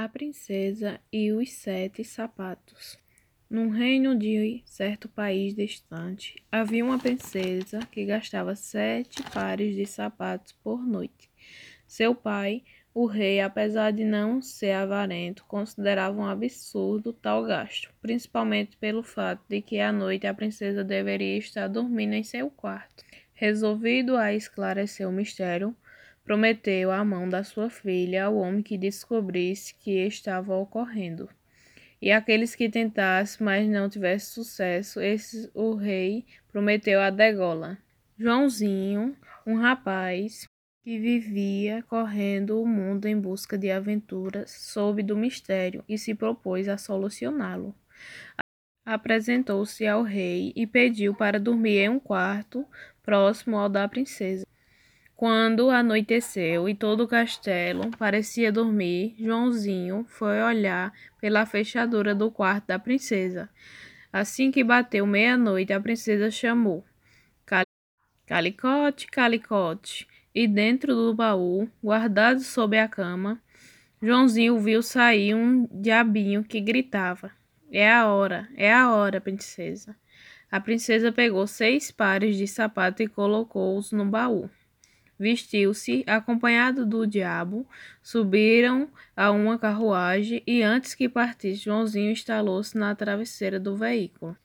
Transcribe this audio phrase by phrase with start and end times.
[0.00, 2.96] A Princesa e os Sete Sapatos
[3.50, 10.52] Num reino de certo país distante, havia uma princesa que gastava sete pares de sapatos
[10.62, 11.28] por noite.
[11.84, 12.62] Seu pai,
[12.94, 19.42] o rei, apesar de não ser avarento, considerava um absurdo tal gasto, principalmente pelo fato
[19.48, 23.04] de que à noite a princesa deveria estar dormindo em seu quarto.
[23.34, 25.74] Resolvido a esclarecer o mistério,
[26.28, 31.26] prometeu à mão da sua filha ao homem que descobrisse que estava ocorrendo.
[32.02, 35.00] E aqueles que tentassem, mas não tivessem sucesso,
[35.54, 37.78] o rei prometeu a degola.
[38.18, 40.44] Joãozinho, um rapaz
[40.84, 46.68] que vivia correndo o mundo em busca de aventuras, soube do mistério e se propôs
[46.68, 47.74] a solucioná-lo.
[48.84, 52.66] Apresentou-se ao rei e pediu para dormir em um quarto
[53.02, 54.44] próximo ao da princesa.
[55.18, 62.68] Quando anoiteceu e todo o castelo parecia dormir, Joãozinho foi olhar pela fechadura do quarto
[62.68, 63.50] da princesa.
[64.12, 66.84] Assim que bateu meia-noite, a princesa chamou:
[68.26, 70.06] Calicote, Calicote.
[70.32, 73.42] E dentro do baú, guardado sob a cama,
[74.00, 77.32] Joãozinho viu sair um diabinho que gritava:
[77.72, 79.96] É a hora, é a hora, princesa.
[80.48, 84.48] A princesa pegou seis pares de sapato e colocou-os no baú
[85.18, 87.66] vestiu-se, acompanhado do diabo,
[88.02, 94.36] subiram a uma carruagem e, antes que partisse, Joãozinho instalou-se na travesseira do veículo.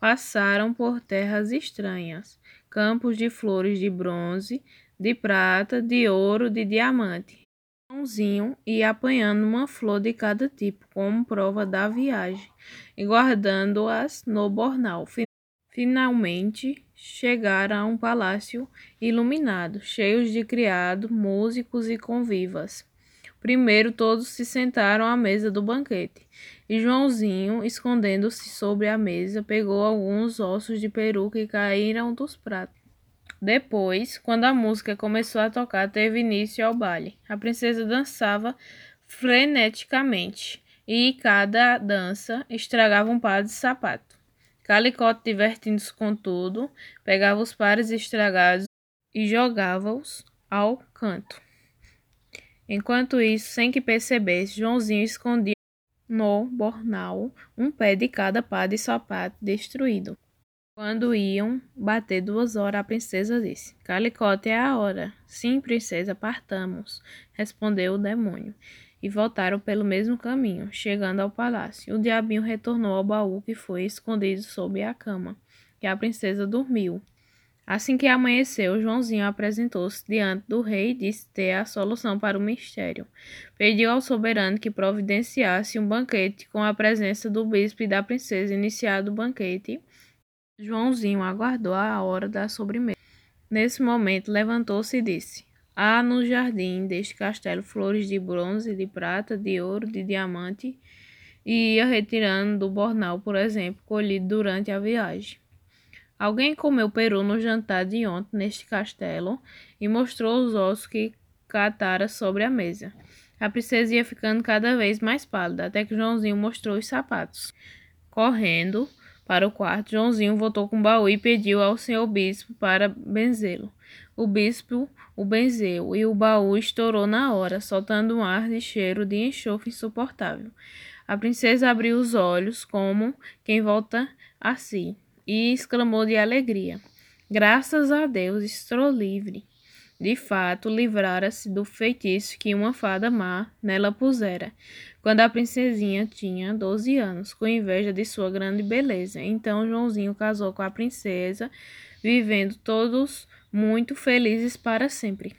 [0.00, 4.62] Passaram por terras estranhas, campos de flores de bronze,
[4.98, 7.42] de prata, de ouro, de diamante.
[7.90, 12.50] Joãozinho ia apanhando uma flor de cada tipo, como prova da viagem,
[12.96, 15.06] e guardando-as no bornal.
[15.70, 18.68] Finalmente chegaram a um palácio
[19.00, 22.84] iluminado, cheio de criados, músicos e convivas.
[23.40, 26.26] Primeiro todos se sentaram à mesa do banquete,
[26.68, 32.76] e Joãozinho, escondendo-se sobre a mesa, pegou alguns ossos de peru que caíram dos pratos.
[33.40, 37.16] Depois, quando a música começou a tocar, teve início ao baile.
[37.28, 38.56] A princesa dançava
[39.06, 44.07] freneticamente, e cada dança estragava um par de sapato.
[44.68, 46.70] Calicote, divertindo-se com tudo,
[47.02, 48.66] pegava os pares estragados
[49.14, 51.40] e jogava-os ao canto.
[52.68, 55.54] Enquanto isso, sem que percebesse, Joãozinho escondia
[56.06, 60.18] no bornal um pé de cada par de sapato destruído.
[60.76, 65.14] Quando iam bater duas horas, a princesa disse: Calicote é a hora.
[65.26, 67.02] Sim, princesa, partamos,
[67.32, 68.54] respondeu o demônio
[69.02, 71.94] e voltaram pelo mesmo caminho, chegando ao palácio.
[71.94, 75.36] O diabinho retornou ao baú que foi escondido sob a cama,
[75.80, 77.00] e a princesa dormiu.
[77.66, 82.40] Assim que amanheceu, Joãozinho apresentou-se diante do rei e disse ter a solução para o
[82.40, 83.06] mistério.
[83.58, 88.54] Pediu ao soberano que providenciasse um banquete com a presença do bispo e da princesa.
[88.54, 89.82] Iniciado o banquete,
[90.58, 92.96] Joãozinho aguardou a hora da sobremesa.
[93.50, 95.44] Nesse momento, levantou-se e disse:
[95.80, 100.76] Há no jardim deste castelo flores de bronze, de prata, de ouro, de diamante,
[101.46, 105.38] e ia retirando do bornal, por exemplo, colhido durante a viagem.
[106.18, 109.40] Alguém comeu peru no jantar de ontem neste castelo
[109.80, 111.12] e mostrou os ossos que
[111.46, 112.92] catara sobre a mesa.
[113.38, 117.54] A princesa ia ficando cada vez mais pálida, até que Joãozinho mostrou os sapatos.
[118.10, 118.88] Correndo
[119.28, 123.70] para o quarto, Joãozinho voltou com o baú e pediu ao senhor bispo para benzê-lo.
[124.16, 129.04] O bispo o benzeu e o baú estourou na hora, soltando um ar de cheiro
[129.04, 130.50] de enxofre insuportável.
[131.06, 133.14] A princesa abriu os olhos, como
[133.44, 134.08] quem volta
[134.40, 134.96] a si,
[135.26, 136.80] e exclamou de alegria:
[137.30, 139.44] Graças a Deus, estou livre.
[140.00, 144.52] De fato, livrara-se do feitiço que uma fada má nela pusera,
[145.02, 149.20] quando a princesinha tinha doze anos, com inveja de sua grande beleza.
[149.20, 151.50] Então Joãozinho casou com a princesa,
[152.00, 155.34] vivendo todos muito felizes para sempre.